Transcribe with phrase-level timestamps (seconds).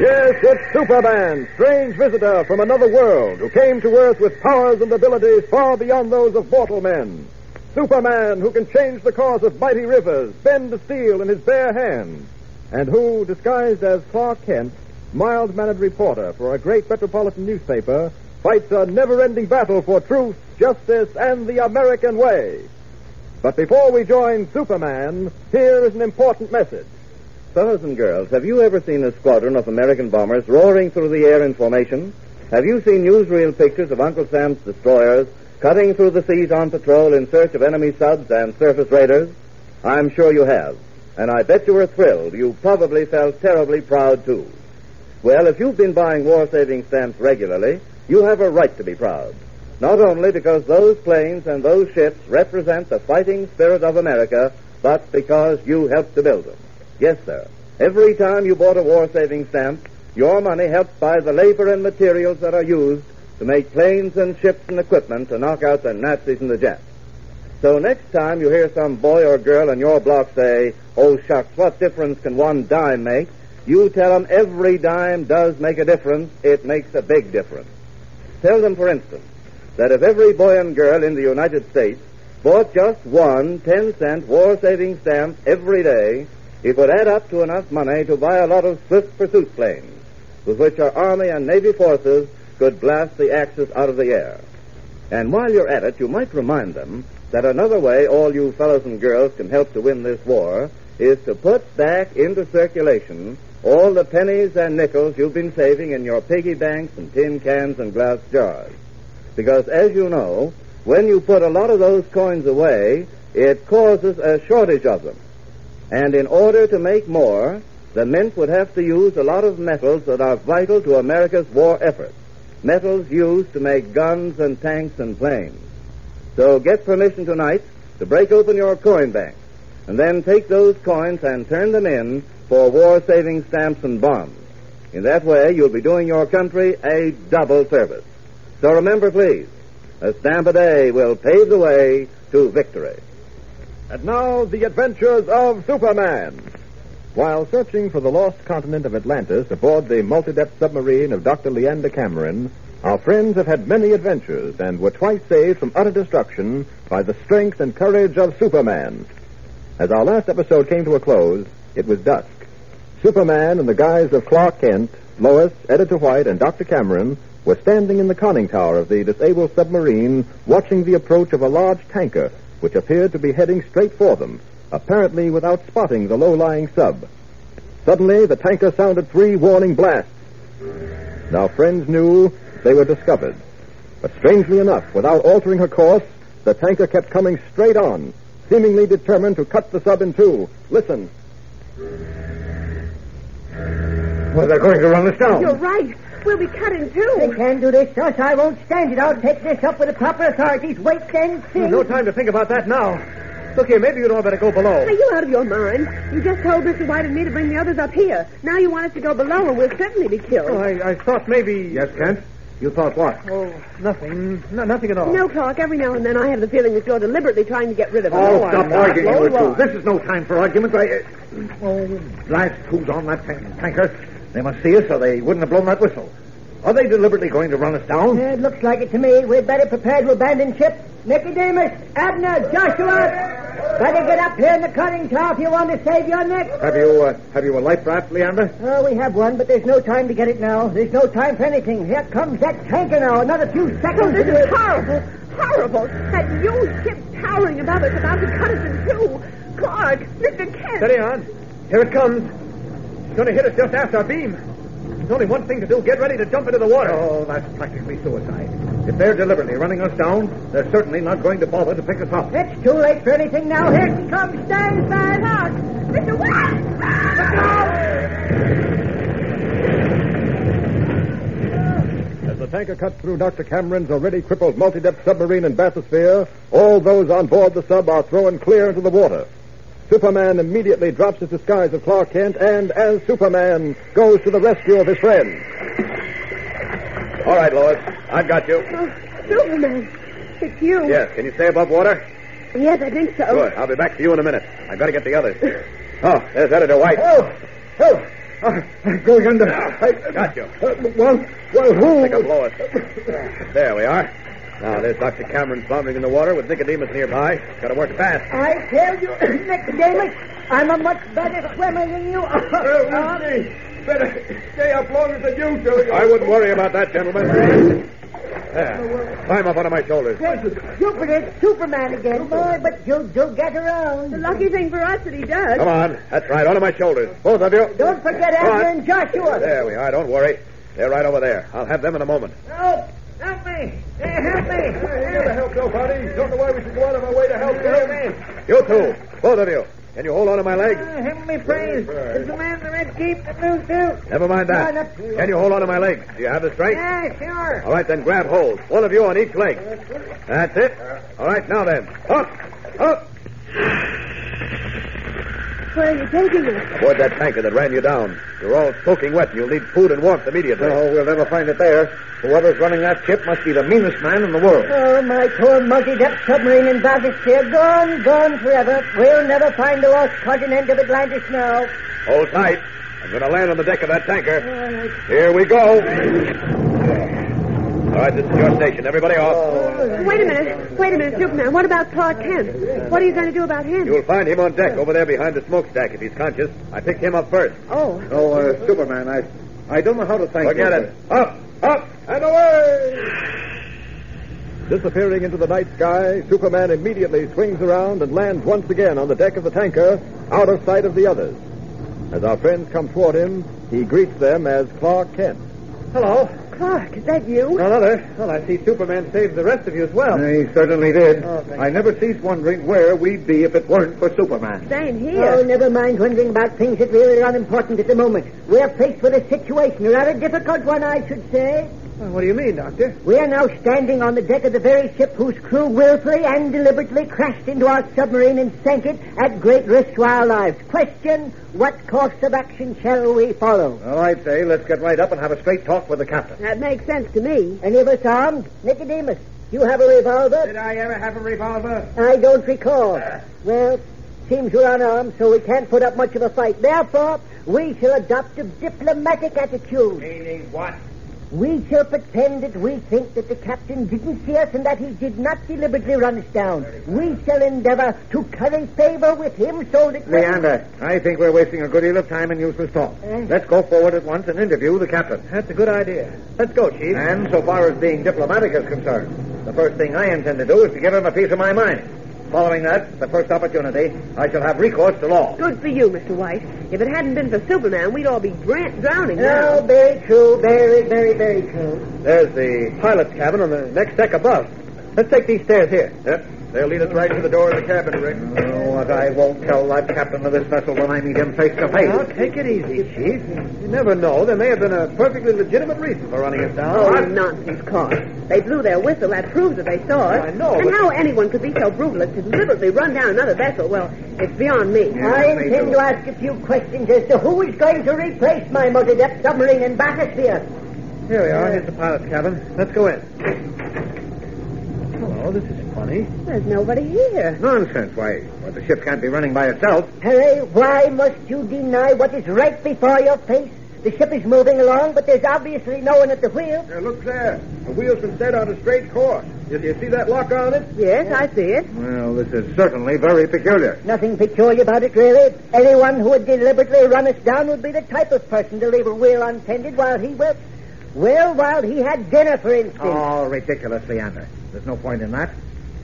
[0.00, 4.90] Yes, it's Superman, strange visitor from another world who came to Earth with powers and
[4.90, 7.28] abilities far beyond those of mortal men.
[7.74, 11.74] Superman who can change the course of mighty rivers, bend the steel in his bare
[11.74, 12.26] hands,
[12.72, 14.72] and who, disguised as Clark Kent,
[15.12, 18.10] mild-mannered reporter for a great metropolitan newspaper,
[18.42, 22.66] fights a never-ending battle for truth, justice, and the American way.
[23.42, 26.86] But before we join Superman, here is an important message.
[27.54, 31.24] Fellows and girls, have you ever seen a squadron of American bombers roaring through the
[31.24, 32.12] air in formation?
[32.52, 35.26] Have you seen newsreel pictures of Uncle Sam's destroyers
[35.58, 39.34] cutting through the seas on patrol in search of enemy subs and surface raiders?
[39.82, 40.78] I'm sure you have.
[41.16, 42.34] And I bet you were thrilled.
[42.34, 44.48] You probably felt terribly proud, too.
[45.24, 48.94] Well, if you've been buying war saving stamps regularly, you have a right to be
[48.94, 49.34] proud.
[49.80, 55.10] Not only because those planes and those ships represent the fighting spirit of America, but
[55.10, 56.56] because you helped to build them.
[57.00, 57.48] Yes, sir.
[57.80, 61.82] Every time you bought a war saving stamp, your money helped buy the labor and
[61.82, 63.04] materials that are used
[63.38, 66.82] to make planes and ships and equipment to knock out the Nazis and the Japs.
[67.62, 71.56] So next time you hear some boy or girl in your block say, Oh, shucks,
[71.56, 73.28] what difference can one dime make?
[73.66, 76.30] You tell them every dime does make a difference.
[76.42, 77.68] It makes a big difference.
[78.42, 79.24] Tell them, for instance,
[79.76, 82.00] that if every boy and girl in the United States
[82.42, 86.26] bought just one 10 cent war saving stamp every day,
[86.62, 90.04] it would add up to enough money to buy a lot of swift pursuit planes
[90.44, 94.40] with which our Army and Navy forces could blast the Axis out of the air.
[95.10, 98.84] And while you're at it, you might remind them that another way all you fellows
[98.84, 103.92] and girls can help to win this war is to put back into circulation all
[103.92, 107.92] the pennies and nickels you've been saving in your piggy banks and tin cans and
[107.92, 108.72] glass jars.
[109.36, 110.52] Because as you know,
[110.84, 115.16] when you put a lot of those coins away, it causes a shortage of them.
[115.90, 117.62] And in order to make more,
[117.94, 121.48] the Mint would have to use a lot of metals that are vital to America's
[121.48, 122.14] war effort.
[122.62, 125.58] Metals used to make guns and tanks and planes.
[126.36, 127.62] So get permission tonight
[127.98, 129.34] to break open your coin bank
[129.86, 134.36] and then take those coins and turn them in for war saving stamps and bonds.
[134.92, 138.04] In that way, you'll be doing your country a double service.
[138.60, 139.48] So remember, please,
[140.00, 143.00] a stamp a day will pave the way to victory.
[143.90, 146.40] And now, the adventures of Superman.
[147.16, 151.50] While searching for the lost continent of Atlantis aboard the multi-depth submarine of Dr.
[151.50, 152.52] Leander Cameron,
[152.84, 157.16] our friends have had many adventures and were twice saved from utter destruction by the
[157.24, 159.06] strength and courage of Superman.
[159.80, 162.28] As our last episode came to a close, it was dusk.
[163.02, 166.62] Superman, in the guise of Clark Kent, Lois, Editor White, and Dr.
[166.62, 171.42] Cameron, were standing in the conning tower of the disabled submarine, watching the approach of
[171.42, 172.30] a large tanker,
[172.60, 174.40] which appeared to be heading straight for them,
[174.72, 177.08] apparently without spotting the low-lying sub.
[177.84, 180.10] Suddenly, the tanker sounded three warning blasts.
[181.30, 182.32] Now, friends knew
[182.62, 183.36] they were discovered.
[184.02, 186.02] But strangely enough, without altering her course,
[186.44, 188.12] the tanker kept coming straight on,
[188.48, 190.48] seemingly determined to cut the sub in two.
[190.70, 191.10] Listen.
[194.34, 195.40] Well, they're going to run us down.
[195.40, 195.96] You're right.
[196.24, 197.14] We'll be cut in two.
[197.18, 198.18] They can't do this, Josh.
[198.18, 198.98] I won't stand it.
[198.98, 200.78] I'll take this up with the proper authorities.
[200.78, 201.60] Wait and see.
[201.60, 203.02] There's no time to think about that now.
[203.56, 204.70] Look here, maybe you'd all better go below.
[204.70, 206.14] Are you out of your mind?
[206.14, 206.86] You just told Mr.
[206.86, 208.28] White and me to bring the others up here.
[208.44, 210.50] Now you want us to go below, and we'll certainly be killed.
[210.50, 211.70] Oh, I, I thought maybe.
[211.74, 212.20] Yes, Kent?
[212.60, 213.18] You thought what?
[213.30, 214.42] Oh, nothing.
[214.52, 215.12] No, nothing at all.
[215.12, 215.58] No, Clark.
[215.58, 218.04] Every now and then I have the feeling that you're deliberately trying to get rid
[218.04, 218.18] of us.
[218.20, 218.78] Oh, I'm stop not.
[218.90, 219.54] arguing, No, you two.
[219.66, 220.76] This is no time for arguments.
[220.76, 223.88] I, uh, oh, blast who's on that tanker.
[224.32, 226.08] They must see us, or they wouldn't have blown that whistle.
[226.64, 228.18] Are they deliberately going to run us down?
[228.18, 229.24] It looks like it to me.
[229.24, 230.76] We'd better prepare to abandon ship.
[231.06, 235.82] Nicodemus, Abner, Joshua, better get up here in the conning tower if you want to
[235.82, 236.50] save your neck.
[236.60, 238.54] Have you, uh, have you a life raft, Leander?
[238.62, 240.68] Oh, we have one, but there's no time to get it now.
[240.68, 241.86] There's no time for anything.
[241.86, 243.20] Here comes that tanker now.
[243.22, 244.12] Another few Oh, seconds.
[244.12, 245.02] this is horrible.
[245.34, 245.86] Horrible.
[246.12, 249.22] That huge ship towering above us about to cut us in two.
[249.56, 250.52] Clark, Mr.
[250.54, 250.76] Kent.
[250.76, 251.26] Steady on.
[251.70, 252.30] Here it comes.
[253.20, 254.32] It's going to hit us just after our beam.
[254.96, 255.82] There's only one thing to do.
[255.82, 256.94] Get ready to jump into the water.
[256.94, 258.48] Oh, that's practically suicide.
[258.88, 262.10] If they're deliberately running us down, they're certainly not going to bother to pick us
[262.14, 262.32] up.
[262.32, 263.70] It's too late for anything now.
[263.70, 264.46] Here she comes.
[264.46, 266.18] Stand by Clark, Mr.
[266.18, 266.64] White.
[272.30, 273.44] As the tanker cuts through Dr.
[273.44, 278.38] Cameron's already crippled multi-depth submarine and bathysphere, all those on board the sub are thrown
[278.38, 279.26] clear into the water.
[279.90, 284.80] Superman immediately drops his disguise of Clark Kent and, as Superman, goes to the rescue
[284.80, 285.42] of his friends.
[287.26, 287.78] All right, Lois.
[288.08, 288.64] I've got you.
[288.70, 288.92] Oh,
[289.28, 289.90] Superman.
[290.40, 290.88] It's you.
[290.88, 291.12] Yes.
[291.16, 292.06] Can you stay above water?
[292.54, 293.26] Yes, I think so.
[293.26, 293.52] Good.
[293.54, 294.44] I'll be back to you in a minute.
[294.68, 295.36] I've got to get the others.
[296.02, 296.98] Oh, there's Editor White.
[297.00, 297.36] Oh!
[297.80, 298.06] Oh!
[298.42, 299.52] I'm going under.
[299.52, 300.44] I, Got you.
[300.44, 302.02] Uh, well, well, who?
[302.04, 302.52] Pick up Lois.
[303.52, 304.10] There we are.
[304.60, 305.24] Now, there's Dr.
[305.24, 307.36] Cameron floundering in the water with Nicodemus nearby.
[307.62, 308.30] Got to work fast.
[308.32, 309.08] I tell you,
[309.46, 310.14] Nicodemus,
[310.50, 312.44] I'm a much better swimmer than you are.
[312.44, 315.90] Oh, better stay up longer than you do.
[315.92, 317.26] I wouldn't worry about that, gentlemen.
[318.52, 319.22] There.
[319.26, 320.18] Climb up onto my shoulders.
[320.78, 325.22] Jupiter, Superman again, boy, but you'll, you'll get The lucky thing for us that he
[325.22, 325.56] does.
[325.58, 325.98] Come on.
[326.10, 326.46] That's right.
[326.46, 327.16] Onto my shoulders.
[327.22, 327.72] Both of you.
[327.78, 328.60] Don't forget Come on.
[328.60, 329.38] Abner and Joshua.
[329.38, 329.90] There we are.
[329.92, 330.38] Don't worry.
[330.74, 331.48] They're right over there.
[331.54, 332.34] I'll have them in a moment.
[332.48, 332.90] Help!
[333.60, 333.82] Help me!
[333.98, 334.64] Hey, help me!
[334.66, 336.06] You never help nobody.
[336.16, 338.44] Don't know why we should go out of our way to help them.
[338.48, 338.96] You two.
[339.20, 339.64] Both of you.
[339.94, 340.76] Can you hold on to my leg?
[340.78, 341.86] Uh, Heavenly praise!
[341.88, 344.08] Is the man in the red cape that moves too?
[344.10, 344.74] Never mind No, that.
[344.74, 346.06] not- Can you hold on to my leg?
[346.16, 346.76] Do you have the strength?
[346.78, 347.64] Yeah, sure.
[347.64, 348.60] All right, then grab hold.
[348.70, 349.58] One of you on each leg.
[350.28, 350.78] That's it.
[351.18, 351.88] All right, now then.
[352.08, 352.30] Up!
[352.78, 353.10] Up!
[355.74, 356.78] Where are you taking us?
[356.78, 358.18] Aboard that tanker that ran you down.
[358.40, 360.66] You're all soaking wet and you'll need food and warmth immediately.
[360.68, 361.86] No, we'll never find it there.
[362.22, 364.66] Whoever's running that ship must be the meanest man in the world.
[364.68, 368.84] Oh, my poor multi-depth submarine in bathysphere, gone, gone forever.
[368.96, 371.66] We'll never find the lost continent of Atlantis now.
[372.06, 372.60] Hold tight.
[373.02, 374.40] I'm going to land on the deck of that tanker.
[375.06, 376.59] Here we go.
[378.00, 378.86] All right, this is your station.
[378.86, 379.36] Everybody off.
[380.06, 380.78] Wait a minute.
[380.78, 381.52] Wait a minute, Superman.
[381.52, 382.90] What about Clark Kent?
[382.90, 383.86] What are you going to do about him?
[383.86, 386.50] You'll find him on deck over there behind the smokestack if he's conscious.
[386.72, 387.60] I picked him up first.
[387.68, 388.02] Oh.
[388.10, 389.22] Oh, uh, Superman, I,
[389.68, 390.64] I don't know how to thank you.
[390.64, 390.94] Forget it.
[391.10, 391.36] Up!
[391.62, 391.88] Up!
[392.08, 393.06] And away!
[394.70, 399.14] Disappearing into the night sky, Superman immediately swings around and lands once again on the
[399.14, 400.00] deck of the tanker,
[400.30, 401.36] out of sight of the others.
[402.12, 405.38] As our friends come toward him, he greets them as Clark Kent.
[405.92, 406.30] Hello.
[406.60, 407.56] Clark, is that you?
[407.56, 408.06] None other.
[408.18, 410.18] Well, I see Superman saved the rest of you as well.
[410.18, 411.24] He certainly did.
[411.24, 414.68] Oh, I never ceased wondering where we'd be if it weren't for Superman.
[414.68, 415.24] Same here.
[415.24, 418.26] Oh, never mind wondering about things that really are unimportant at the moment.
[418.46, 421.66] We're faced with a situation, a rather difficult one, I should say.
[422.08, 422.96] What do you mean, Doctor?
[423.04, 426.50] We are now standing on the deck of the very ship whose crew willfully and
[426.50, 430.56] deliberately crashed into our submarine and sank it at great risk to our lives.
[430.70, 433.72] Question, what course of action shall we follow?
[433.72, 436.40] Well, I'd say let's get right up and have a straight talk with the captain.
[436.42, 437.58] That makes sense to me.
[437.62, 438.48] Any of us armed?
[438.64, 439.18] Nicodemus,
[439.52, 440.46] you have a revolver?
[440.46, 441.86] Did I ever have a revolver?
[441.98, 442.98] I don't recall.
[443.44, 443.78] Well,
[444.30, 446.62] seems we're unarmed, so we can't put up much of a fight.
[446.62, 449.98] Therefore, we shall adopt a diplomatic attitude.
[449.98, 450.74] Meaning what?
[451.30, 454.90] We shall pretend that we think that the captain didn't see us and that he
[454.94, 456.66] did not deliberately run us down.
[456.88, 460.10] We shall endeavor to curry favor with him so that...
[460.10, 462.94] Leander, I think we're wasting a good deal of time in useless talk.
[463.04, 463.26] Eh?
[463.28, 465.22] Let's go forward at once and interview the captain.
[465.30, 466.18] That's a good idea.
[466.36, 466.96] Let's go, Chief.
[466.96, 470.64] And so far as being diplomatic is concerned, the first thing I intend to do
[470.64, 471.99] is to give him a piece of my mind.
[472.30, 475.36] Following that, the first opportunity, I shall have recourse to law.
[475.36, 476.10] Good for you, Mr.
[476.10, 476.42] White.
[476.70, 479.48] If it hadn't been for Superman, we'd all be dra- drowning No, now.
[479.58, 481.84] Oh, very true, very, very, very true.
[482.02, 484.46] There's the pilot's cabin on the next deck above.
[484.96, 485.92] Let's take these stairs here.
[486.04, 486.26] Yep.
[486.52, 488.16] They'll lead us right to the door of the cabin, Rick.
[488.44, 491.54] Oh, what I won't tell that captain of this vessel when I meet him face
[491.56, 491.86] to face.
[491.88, 493.22] Now, take it easy, Chief.
[493.62, 494.24] You never know.
[494.24, 496.76] There may have been a perfectly legitimate reason for running us down.
[496.76, 498.02] Oh, nonsense, Clark.
[498.28, 499.10] They blew their whistle.
[499.10, 500.24] That proves that they saw us.
[500.26, 503.10] I know, And but- how anyone could be so brutal as to deliberately run down
[503.10, 504.90] another vessel, well, it's beyond me.
[505.00, 508.68] I intend to ask a few questions as to who is going to replace my
[508.70, 510.44] multi-depth submarine in bathysphere.
[511.08, 511.52] Here we are.
[511.52, 512.54] Here's the pilot's cabin.
[512.56, 513.99] Let's go in.
[515.20, 516.00] Hello, this is funny.
[516.24, 517.36] There's nobody here.
[517.42, 517.94] Nonsense.
[517.94, 519.86] Why, well, the ship can't be running by itself.
[520.00, 523.52] Perry, why must you deny what is right before your face?
[523.82, 526.64] The ship is moving along, but there's obviously no one at the wheel.
[526.70, 527.38] Now, look there.
[527.66, 529.26] The wheel's been set on a straight course.
[529.50, 530.66] You, you see that lock on it?
[530.78, 531.68] Yes, I see it.
[531.74, 533.78] Well, this is certainly very peculiar.
[533.84, 535.34] Nothing peculiar about it, really.
[535.52, 538.86] Anyone who would deliberately run us down would be the type of person to leave
[538.86, 540.34] a wheel untended while he was,
[540.94, 542.78] well, while he had dinner, for instance.
[542.80, 544.26] Oh, ridiculous, Leander.
[544.52, 545.30] There's no point in that.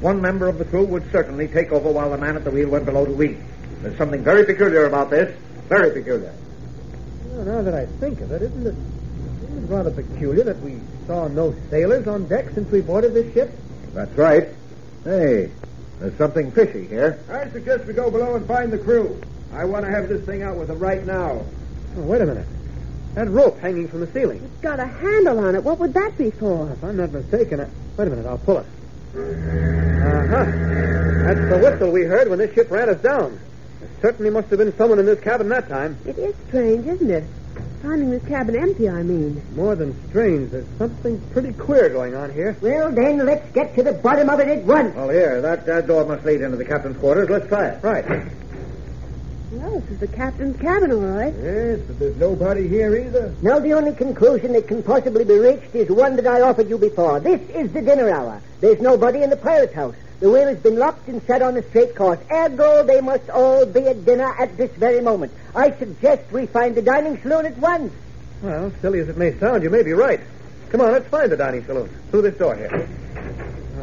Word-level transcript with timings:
One 0.00 0.20
member 0.20 0.48
of 0.48 0.58
the 0.58 0.64
crew 0.64 0.84
would 0.84 1.10
certainly 1.10 1.48
take 1.48 1.72
over 1.72 1.90
while 1.90 2.10
the 2.10 2.18
man 2.18 2.36
at 2.36 2.44
the 2.44 2.50
wheel 2.50 2.68
went 2.68 2.84
below 2.84 3.06
to 3.06 3.22
eat. 3.22 3.38
There's 3.82 3.96
something 3.96 4.22
very 4.22 4.44
peculiar 4.44 4.86
about 4.86 5.10
this. 5.10 5.36
Very 5.68 5.90
peculiar. 5.92 6.34
Well, 7.26 7.44
now 7.44 7.62
that 7.62 7.74
I 7.74 7.86
think 7.86 8.20
of 8.20 8.32
it, 8.32 8.42
isn't 8.42 8.66
it, 8.66 8.74
isn't 9.44 9.64
it 9.64 9.70
rather 9.70 9.90
peculiar 9.90 10.44
that 10.44 10.60
we 10.60 10.80
saw 11.06 11.28
no 11.28 11.54
sailors 11.70 12.06
on 12.06 12.26
deck 12.26 12.50
since 12.54 12.70
we 12.70 12.80
boarded 12.80 13.14
this 13.14 13.32
ship? 13.32 13.52
That's 13.94 14.14
right. 14.16 14.48
Hey, 15.04 15.50
there's 16.00 16.16
something 16.18 16.50
fishy 16.50 16.86
here. 16.86 17.18
I 17.30 17.48
suggest 17.50 17.86
we 17.86 17.94
go 17.94 18.10
below 18.10 18.36
and 18.36 18.46
find 18.46 18.72
the 18.72 18.78
crew. 18.78 19.20
I 19.52 19.64
want 19.64 19.84
to 19.86 19.90
have 19.90 20.08
this 20.08 20.24
thing 20.26 20.42
out 20.42 20.56
with 20.56 20.68
them 20.68 20.78
right 20.78 21.04
now. 21.06 21.42
Oh, 21.96 22.02
wait 22.02 22.20
a 22.20 22.26
minute. 22.26 22.46
That 23.16 23.30
rope 23.30 23.58
hanging 23.60 23.88
from 23.88 24.00
the 24.00 24.06
ceiling. 24.08 24.42
It's 24.44 24.60
got 24.60 24.78
a 24.78 24.84
handle 24.84 25.38
on 25.38 25.54
it. 25.54 25.64
What 25.64 25.78
would 25.78 25.94
that 25.94 26.18
be 26.18 26.30
for? 26.30 26.70
If 26.70 26.84
I'm 26.84 26.98
not 26.98 27.12
mistaken, 27.12 27.60
I... 27.60 27.68
wait 27.96 28.08
a 28.08 28.10
minute, 28.10 28.26
I'll 28.26 28.36
pull 28.36 28.58
it. 28.58 28.66
Uh-huh. 29.16 30.44
That's 31.24 31.48
the 31.48 31.58
whistle 31.62 31.92
we 31.92 32.02
heard 32.02 32.28
when 32.28 32.38
this 32.38 32.54
ship 32.54 32.70
ran 32.70 32.90
us 32.90 33.00
down. 33.00 33.40
There 33.80 33.88
certainly 34.02 34.30
must 34.30 34.48
have 34.50 34.58
been 34.58 34.76
someone 34.76 34.98
in 34.98 35.06
this 35.06 35.18
cabin 35.20 35.48
that 35.48 35.66
time. 35.66 35.96
It 36.04 36.18
is 36.18 36.34
strange, 36.48 36.86
isn't 36.86 37.10
it? 37.10 37.24
Finding 37.80 38.10
this 38.10 38.22
cabin 38.26 38.54
empty, 38.54 38.90
I 38.90 39.02
mean. 39.02 39.42
More 39.54 39.74
than 39.76 39.96
strange. 40.10 40.50
There's 40.50 40.66
something 40.76 41.18
pretty 41.30 41.54
queer 41.54 41.88
going 41.88 42.14
on 42.14 42.30
here. 42.34 42.54
Well, 42.60 42.92
then, 42.92 43.24
let's 43.24 43.50
get 43.52 43.74
to 43.76 43.82
the 43.82 43.94
bottom 43.94 44.28
of 44.28 44.40
it 44.40 44.48
at 44.48 44.64
once. 44.64 44.94
Well, 44.94 45.08
here, 45.08 45.40
that, 45.40 45.64
that 45.64 45.86
door 45.86 46.04
must 46.04 46.26
lead 46.26 46.42
into 46.42 46.58
the 46.58 46.66
captain's 46.66 46.98
quarters. 46.98 47.30
Let's 47.30 47.48
try 47.48 47.68
it. 47.68 47.82
Right. 47.82 48.04
Well, 49.52 49.78
this 49.78 49.90
is 49.90 49.98
the 50.00 50.08
captain's 50.08 50.60
cabin, 50.60 50.90
all 50.90 50.98
right. 50.98 51.32
Yes, 51.40 51.78
but 51.86 52.00
there's 52.00 52.16
nobody 52.16 52.66
here 52.66 52.96
either. 52.96 53.32
Now, 53.42 53.60
the 53.60 53.74
only 53.74 53.94
conclusion 53.94 54.52
that 54.54 54.66
can 54.66 54.82
possibly 54.82 55.24
be 55.24 55.38
reached 55.38 55.72
is 55.72 55.88
one 55.88 56.16
that 56.16 56.26
I 56.26 56.40
offered 56.40 56.68
you 56.68 56.78
before. 56.78 57.20
This 57.20 57.40
is 57.50 57.70
the 57.72 57.80
dinner 57.80 58.10
hour. 58.10 58.42
There's 58.60 58.80
nobody 58.80 59.22
in 59.22 59.30
the 59.30 59.36
pilot's 59.36 59.72
house. 59.72 59.94
The 60.18 60.30
wheel 60.30 60.48
has 60.48 60.58
been 60.58 60.76
locked 60.76 61.06
and 61.06 61.22
set 61.22 61.42
on 61.42 61.56
a 61.56 61.62
straight 61.62 61.94
course. 61.94 62.18
Ergo, 62.28 62.82
they 62.84 63.00
must 63.00 63.30
all 63.30 63.64
be 63.66 63.86
at 63.86 64.04
dinner 64.04 64.34
at 64.36 64.56
this 64.56 64.72
very 64.72 65.00
moment. 65.00 65.32
I 65.54 65.70
suggest 65.70 66.32
we 66.32 66.46
find 66.46 66.74
the 66.74 66.82
dining 66.82 67.20
saloon 67.22 67.46
at 67.46 67.56
once. 67.58 67.92
Well, 68.42 68.72
silly 68.80 68.98
as 68.98 69.08
it 69.08 69.16
may 69.16 69.38
sound, 69.38 69.62
you 69.62 69.70
may 69.70 69.84
be 69.84 69.92
right. 69.92 70.20
Come 70.70 70.80
on, 70.80 70.90
let's 70.90 71.08
find 71.08 71.30
the 71.30 71.36
dining 71.36 71.64
saloon. 71.64 71.88
Through 72.10 72.22
this 72.22 72.36
door 72.36 72.56
here. 72.56 72.88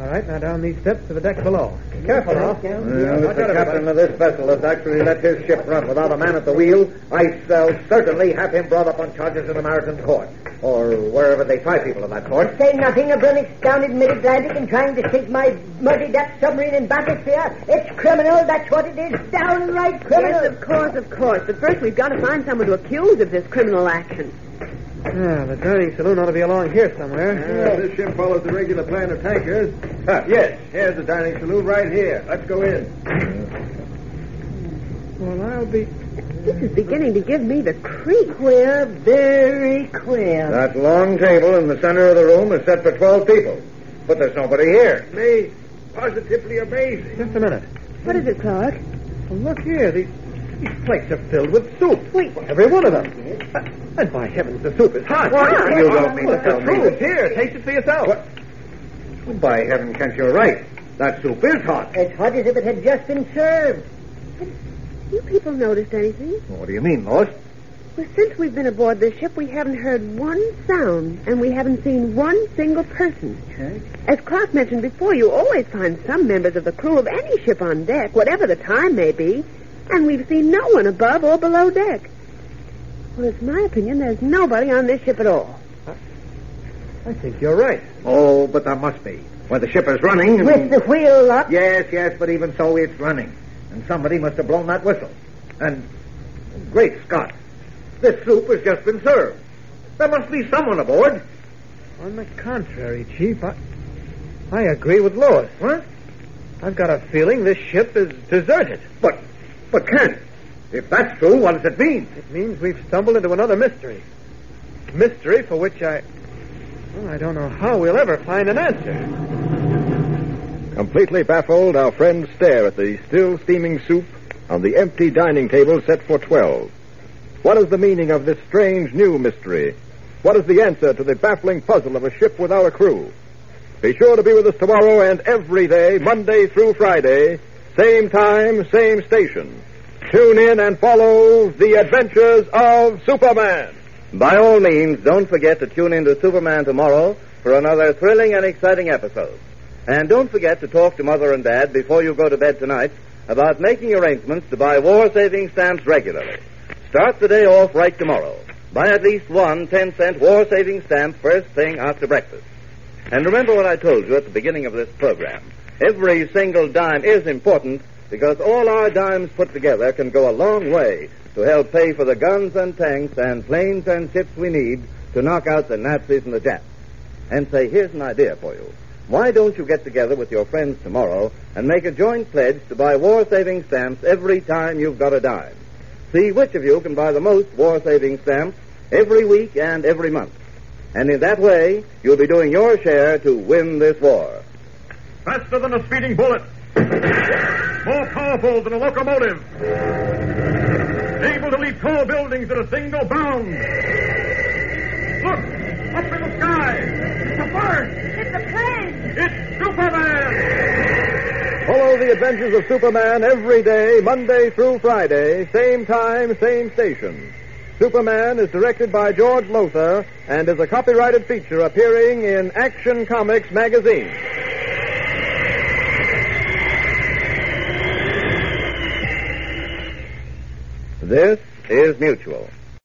All 0.04 0.10
right, 0.10 0.26
now 0.26 0.38
down 0.38 0.60
these 0.60 0.78
steps 0.82 1.06
to 1.08 1.14
the 1.14 1.20
deck 1.20 1.42
below. 1.42 1.78
Careful 2.04 2.34
now. 2.34 2.52
Well, 2.62 3.30
if 3.30 3.36
the 3.36 3.54
captain 3.54 3.88
of 3.88 3.96
this 3.96 4.18
vessel 4.18 4.48
has 4.48 4.62
actually 4.62 5.00
let 5.00 5.24
his 5.24 5.46
ship 5.46 5.64
run 5.66 5.88
without 5.88 6.12
a 6.12 6.16
man 6.18 6.36
at 6.36 6.44
the 6.44 6.52
wheel, 6.52 6.92
I 7.10 7.40
shall 7.46 7.70
certainly 7.88 8.34
have 8.34 8.54
him 8.54 8.68
brought 8.68 8.86
up 8.86 8.98
on 8.98 9.16
charges 9.16 9.48
in 9.48 9.56
American 9.56 9.96
court. 10.04 10.28
Or 10.60 10.90
wherever 10.90 11.42
they 11.42 11.56
try 11.56 11.78
people 11.78 12.04
of 12.04 12.10
that 12.10 12.28
sort. 12.28 12.58
Say 12.58 12.74
nothing 12.74 13.12
of 13.12 13.22
running 13.22 13.46
down 13.62 13.82
in 13.82 13.98
mid-Atlantic 13.98 14.54
and 14.54 14.68
trying 14.68 14.94
to 14.94 15.10
sink 15.10 15.30
my 15.30 15.56
multi-depth 15.80 16.38
submarine 16.38 16.74
in 16.74 16.86
bathysphere. 16.86 17.64
It's 17.66 17.98
criminal, 17.98 18.44
that's 18.44 18.70
what 18.70 18.84
it 18.84 18.98
is. 18.98 19.30
Downright 19.30 20.04
criminal. 20.04 20.42
Yes, 20.42 20.52
of 20.52 20.60
course, 20.60 20.94
of 20.96 21.08
course. 21.08 21.42
But 21.46 21.60
first 21.60 21.80
we've 21.80 21.96
got 21.96 22.08
to 22.08 22.20
find 22.20 22.44
someone 22.44 22.66
to 22.66 22.74
accuse 22.74 23.20
of 23.20 23.30
this 23.30 23.46
criminal 23.46 23.88
action. 23.88 24.30
Yeah, 25.14 25.44
the 25.44 25.56
dining 25.56 25.94
saloon 25.96 26.18
ought 26.18 26.26
to 26.26 26.32
be 26.32 26.40
along 26.40 26.72
here 26.72 26.92
somewhere. 26.98 27.70
Ah, 27.70 27.76
this 27.76 27.94
ship 27.94 28.16
follows 28.16 28.42
the 28.42 28.52
regular 28.52 28.82
plan 28.82 29.12
of 29.12 29.22
tankers. 29.22 29.72
Ah. 30.08 30.24
yes, 30.26 30.58
here's 30.72 30.96
the 30.96 31.04
dining 31.04 31.38
saloon 31.38 31.64
right 31.64 31.92
here. 31.92 32.24
Let's 32.26 32.44
go 32.48 32.62
in. 32.62 32.84
Well, 35.20 35.52
I'll 35.52 35.66
be. 35.66 35.84
This 35.84 36.56
is 36.56 36.74
beginning 36.74 37.14
to 37.14 37.20
give 37.20 37.42
me 37.42 37.60
the 37.60 37.74
creep. 37.74 38.34
Queer, 38.34 38.86
very 38.86 39.86
queer. 39.86 40.50
That 40.50 40.76
long 40.76 41.16
table 41.16 41.54
in 41.54 41.68
the 41.68 41.80
center 41.80 42.08
of 42.08 42.16
the 42.16 42.24
room 42.24 42.50
is 42.50 42.64
set 42.66 42.82
for 42.82 42.90
12 42.90 43.26
people. 43.28 43.62
But 44.08 44.18
there's 44.18 44.34
nobody 44.34 44.64
here. 44.64 45.06
Me, 45.12 45.52
positively 45.94 46.58
amazing. 46.58 47.16
Just 47.16 47.36
a 47.36 47.40
minute. 47.40 47.62
What 48.02 48.16
is 48.16 48.26
it, 48.26 48.40
Clark? 48.40 48.74
Well, 49.30 49.38
look 49.38 49.60
here. 49.60 49.92
These, 49.92 50.08
these 50.60 50.84
plates 50.86 51.10
are 51.10 51.16
filled 51.28 51.50
with 51.50 51.78
soup. 51.78 52.12
Wait. 52.12 52.36
Every 52.36 52.66
one 52.66 52.84
of 52.86 52.92
them. 52.92 53.50
Uh, 53.54 54.00
And 54.00 54.12
by 54.12 54.26
heavens, 54.28 54.62
the 54.62 54.76
soup 54.76 54.94
is 54.96 55.06
hot. 55.06 55.30
What? 55.32 55.50
You 55.76 55.90
don't 55.90 56.14
mean 56.16 56.26
to 56.26 56.32
Well, 56.32 56.42
tell 56.42 56.58
it's 56.58 56.66
me. 56.66 56.74
It's 56.88 56.98
here. 56.98 57.28
Taste 57.34 57.56
it 57.56 57.62
for 57.64 57.70
yourself. 57.72 58.08
What? 58.08 58.26
Well, 59.26 59.36
by 59.36 59.64
heaven, 59.64 59.94
Kent, 59.94 60.16
you're 60.16 60.32
right. 60.32 60.64
That 60.98 61.22
soup 61.22 61.42
is 61.44 61.62
hot. 61.64 61.96
As 61.96 62.16
hot 62.16 62.34
as 62.34 62.46
if 62.46 62.56
it 62.56 62.64
had 62.64 62.82
just 62.82 63.06
been 63.06 63.26
served. 63.34 63.86
Have 64.38 64.48
You 65.12 65.22
people 65.22 65.52
noticed 65.52 65.92
anything? 65.94 66.32
Well, 66.48 66.58
what 66.60 66.66
do 66.66 66.72
you 66.74 66.80
mean, 66.80 67.04
Lois? 67.04 67.28
Well, 67.96 68.06
since 68.16 68.36
we've 68.38 68.54
been 68.54 68.66
aboard 68.66 68.98
this 68.98 69.16
ship, 69.18 69.36
we 69.36 69.46
haven't 69.46 69.76
heard 69.76 70.18
one 70.18 70.42
sound, 70.66 71.20
and 71.28 71.40
we 71.40 71.52
haven't 71.52 71.84
seen 71.84 72.16
one 72.16 72.36
single 72.56 72.82
person. 72.82 73.40
As 74.08 74.20
Clark 74.22 74.52
mentioned 74.52 74.82
before, 74.82 75.14
you 75.14 75.30
always 75.30 75.64
find 75.68 76.02
some 76.04 76.26
members 76.26 76.56
of 76.56 76.64
the 76.64 76.72
crew 76.72 76.98
of 76.98 77.06
any 77.06 77.40
ship 77.44 77.62
on 77.62 77.84
deck, 77.84 78.14
whatever 78.16 78.48
the 78.48 78.56
time 78.56 78.96
may 78.96 79.12
be, 79.12 79.44
and 79.90 80.06
we've 80.06 80.26
seen 80.28 80.50
no 80.50 80.66
one 80.68 80.86
above 80.86 81.24
or 81.24 81.38
below 81.38 81.70
deck. 81.70 82.10
Well, 83.16 83.26
it's 83.26 83.40
my 83.42 83.60
opinion 83.60 83.98
there's 83.98 84.20
nobody 84.22 84.70
on 84.70 84.86
this 84.86 85.02
ship 85.02 85.20
at 85.20 85.26
all. 85.26 85.58
I 87.06 87.12
think 87.12 87.40
you're 87.40 87.56
right. 87.56 87.82
Oh, 88.04 88.46
but 88.46 88.64
there 88.64 88.76
must 88.76 89.04
be. 89.04 89.16
When 89.48 89.60
the 89.60 89.68
ship 89.70 89.86
is 89.88 90.00
running. 90.02 90.40
and- 90.40 90.46
With 90.46 90.70
the 90.70 90.80
wheel 90.88 91.30
up? 91.30 91.50
Yes, 91.50 91.86
yes, 91.92 92.16
but 92.18 92.30
even 92.30 92.56
so, 92.56 92.76
it's 92.76 92.98
running. 92.98 93.30
And 93.72 93.84
somebody 93.86 94.18
must 94.18 94.36
have 94.38 94.46
blown 94.46 94.66
that 94.68 94.82
whistle. 94.84 95.10
And, 95.60 95.86
great 96.72 96.94
Scott, 97.06 97.32
this 98.00 98.24
soup 98.24 98.48
has 98.48 98.62
just 98.62 98.84
been 98.86 99.02
served. 99.02 99.38
There 99.98 100.08
must 100.08 100.30
be 100.30 100.48
someone 100.48 100.80
aboard. 100.80 101.22
On 102.00 102.16
the 102.16 102.24
contrary, 102.36 103.04
Chief, 103.16 103.44
I, 103.44 103.54
I 104.50 104.62
agree 104.62 105.00
with 105.00 105.14
Lois. 105.14 105.50
What? 105.58 105.84
I've 106.62 106.74
got 106.74 106.88
a 106.88 106.98
feeling 107.00 107.44
this 107.44 107.58
ship 107.58 107.94
is 107.96 108.12
deserted. 108.30 108.80
But, 109.02 109.18
but 109.70 109.86
Kent, 109.86 110.18
if 110.72 110.88
that's 110.90 111.18
true, 111.18 111.38
what 111.38 111.62
does 111.62 111.72
it 111.72 111.78
mean? 111.78 112.08
It 112.16 112.30
means 112.30 112.60
we've 112.60 112.82
stumbled 112.88 113.16
into 113.16 113.32
another 113.32 113.56
mystery. 113.56 114.02
Mystery 114.92 115.42
for 115.42 115.56
which 115.56 115.82
I. 115.82 116.02
Well, 116.96 117.08
I 117.08 117.18
don't 117.18 117.34
know 117.34 117.48
how 117.48 117.78
we'll 117.78 117.98
ever 117.98 118.18
find 118.18 118.48
an 118.48 118.58
answer. 118.58 118.94
Completely 120.74 121.22
baffled, 121.22 121.76
our 121.76 121.92
friends 121.92 122.28
stare 122.36 122.66
at 122.66 122.76
the 122.76 122.98
still 123.08 123.38
steaming 123.38 123.80
soup 123.86 124.04
on 124.48 124.62
the 124.62 124.76
empty 124.76 125.10
dining 125.10 125.48
table 125.48 125.80
set 125.86 126.02
for 126.04 126.18
twelve. 126.18 126.70
What 127.42 127.58
is 127.58 127.66
the 127.66 127.78
meaning 127.78 128.10
of 128.10 128.24
this 128.24 128.38
strange 128.48 128.92
new 128.92 129.18
mystery? 129.18 129.74
What 130.22 130.36
is 130.36 130.46
the 130.46 130.62
answer 130.62 130.94
to 130.94 131.04
the 131.04 131.14
baffling 131.14 131.60
puzzle 131.60 131.96
of 131.96 132.04
a 132.04 132.10
ship 132.18 132.38
without 132.38 132.66
a 132.66 132.70
crew? 132.70 133.12
Be 133.82 133.94
sure 133.96 134.16
to 134.16 134.22
be 134.22 134.32
with 134.32 134.46
us 134.46 134.56
tomorrow 134.58 135.02
and 135.02 135.20
every 135.20 135.66
day, 135.66 135.98
Monday 135.98 136.46
through 136.46 136.74
Friday, 136.74 137.38
same 137.76 138.08
time, 138.08 138.68
same 138.70 139.02
station. 139.06 139.62
Tune 140.10 140.38
in 140.38 140.60
and 140.60 140.78
follow 140.78 141.50
the 141.50 141.74
adventures 141.74 142.46
of 142.52 143.02
Superman. 143.04 143.74
By 144.12 144.36
all 144.36 144.60
means, 144.60 145.02
don't 145.02 145.28
forget 145.28 145.58
to 145.58 145.66
tune 145.66 145.92
in 145.92 146.04
to 146.04 146.20
Superman 146.20 146.64
tomorrow 146.64 147.16
for 147.42 147.58
another 147.58 147.92
thrilling 147.92 148.34
and 148.34 148.44
exciting 148.44 148.90
episode. 148.90 149.40
And 149.88 150.08
don't 150.08 150.30
forget 150.30 150.60
to 150.60 150.68
talk 150.68 150.96
to 150.96 151.02
Mother 151.02 151.32
and 151.32 151.42
Dad 151.42 151.72
before 151.72 152.02
you 152.02 152.14
go 152.14 152.28
to 152.28 152.36
bed 152.36 152.60
tonight 152.60 152.92
about 153.26 153.60
making 153.60 153.94
arrangements 153.94 154.48
to 154.50 154.56
buy 154.56 154.78
war 154.78 155.10
saving 155.12 155.50
stamps 155.50 155.84
regularly. 155.84 156.38
Start 156.90 157.18
the 157.18 157.28
day 157.28 157.44
off 157.44 157.74
right 157.74 157.96
tomorrow. 157.98 158.38
Buy 158.72 158.88
at 158.88 159.02
least 159.02 159.28
one 159.28 159.66
10 159.66 159.96
cent 159.96 160.20
war 160.20 160.46
saving 160.48 160.82
stamp 160.82 161.16
first 161.16 161.48
thing 161.48 161.78
after 161.78 162.06
breakfast. 162.06 162.44
And 163.10 163.26
remember 163.26 163.54
what 163.54 163.66
I 163.66 163.76
told 163.76 164.06
you 164.06 164.16
at 164.16 164.24
the 164.24 164.30
beginning 164.30 164.66
of 164.66 164.72
this 164.74 164.88
program. 164.96 165.42
Every 165.80 166.28
single 166.28 166.68
dime 166.68 167.04
is 167.04 167.26
important 167.26 167.82
because 168.08 168.40
all 168.40 168.68
our 168.68 168.90
dimes 168.90 169.30
put 169.32 169.52
together 169.52 169.92
can 169.92 170.10
go 170.10 170.30
a 170.30 170.32
long 170.32 170.70
way 170.70 171.10
to 171.34 171.40
help 171.40 171.72
pay 171.72 171.92
for 171.92 172.04
the 172.04 172.14
guns 172.14 172.54
and 172.54 172.76
tanks 172.76 173.18
and 173.18 173.44
planes 173.44 173.88
and 173.88 174.12
ships 174.12 174.36
we 174.36 174.50
need 174.50 174.84
to 175.14 175.22
knock 175.22 175.48
out 175.48 175.68
the 175.68 175.76
Nazis 175.76 176.24
and 176.24 176.32
the 176.32 176.40
Japs. 176.40 176.64
And 177.30 177.50
say, 177.50 177.68
here's 177.68 177.92
an 177.92 178.02
idea 178.02 178.36
for 178.36 178.54
you. 178.54 178.72
Why 179.08 179.32
don't 179.32 179.58
you 179.58 179.66
get 179.66 179.82
together 179.82 180.14
with 180.14 180.30
your 180.30 180.44
friends 180.44 180.80
tomorrow 180.82 181.32
and 181.56 181.66
make 181.66 181.84
a 181.84 181.90
joint 181.90 182.30
pledge 182.30 182.60
to 182.68 182.76
buy 182.76 182.96
war 182.96 183.26
saving 183.28 183.64
stamps 183.64 184.04
every 184.04 184.40
time 184.40 184.78
you've 184.78 184.98
got 184.98 185.12
a 185.12 185.20
dime? 185.20 185.56
See 186.12 186.30
which 186.30 186.54
of 186.54 186.62
you 186.62 186.80
can 186.80 186.94
buy 186.94 187.10
the 187.10 187.20
most 187.20 187.52
war 187.54 187.80
saving 187.82 188.20
stamps 188.20 188.56
every 188.92 189.24
week 189.24 189.56
and 189.56 189.84
every 189.84 190.10
month. 190.10 190.32
And 190.94 191.10
in 191.10 191.20
that 191.20 191.40
way, 191.40 191.84
you'll 192.04 192.16
be 192.16 192.28
doing 192.28 192.52
your 192.52 192.80
share 192.80 193.18
to 193.18 193.36
win 193.36 193.80
this 193.80 194.00
war. 194.00 194.43
Faster 195.24 195.58
than 195.58 195.72
a 195.72 195.86
speeding 195.86 196.14
bullet. 196.16 196.42
More 196.76 198.06
powerful 198.12 198.62
than 198.62 198.74
a 198.74 198.78
locomotive. 198.78 199.42
Able 201.22 201.50
to 201.50 201.56
leap 201.58 201.80
tall 201.80 202.04
buildings 202.04 202.50
at 202.50 202.58
a 202.58 202.68
single 202.68 203.04
bound. 203.06 203.48
Look! 205.24 205.40
Up 205.94 206.12
in 206.12 206.20
the 206.22 206.36
sky! 206.38 206.76
It's 206.76 207.40
a 207.40 207.46
bird! 207.52 207.88
It's 208.18 208.34
a 208.36 208.40
plane! 208.50 208.94
It's 209.16 209.64
Superman! 209.64 210.54
Follow 211.66 211.96
the 211.96 212.12
adventures 212.12 212.54
of 212.54 212.66
Superman 212.68 213.24
every 213.24 213.62
day, 213.62 214.00
Monday 214.02 214.50
through 214.50 214.80
Friday, 214.80 215.48
same 215.52 215.86
time, 215.86 216.36
same 216.38 216.70
station. 216.74 217.32
Superman 217.78 218.38
is 218.38 218.50
directed 218.50 218.92
by 218.92 219.12
George 219.12 219.48
Lowther 219.48 220.06
and 220.28 220.46
is 220.48 220.60
a 220.60 220.66
copyrighted 220.66 221.24
feature 221.24 221.60
appearing 221.60 222.24
in 222.24 222.50
Action 222.52 223.06
Comics 223.06 223.50
magazine. 223.50 224.14
This 231.14 231.38
is 231.68 232.00
Mutual. 232.00 232.50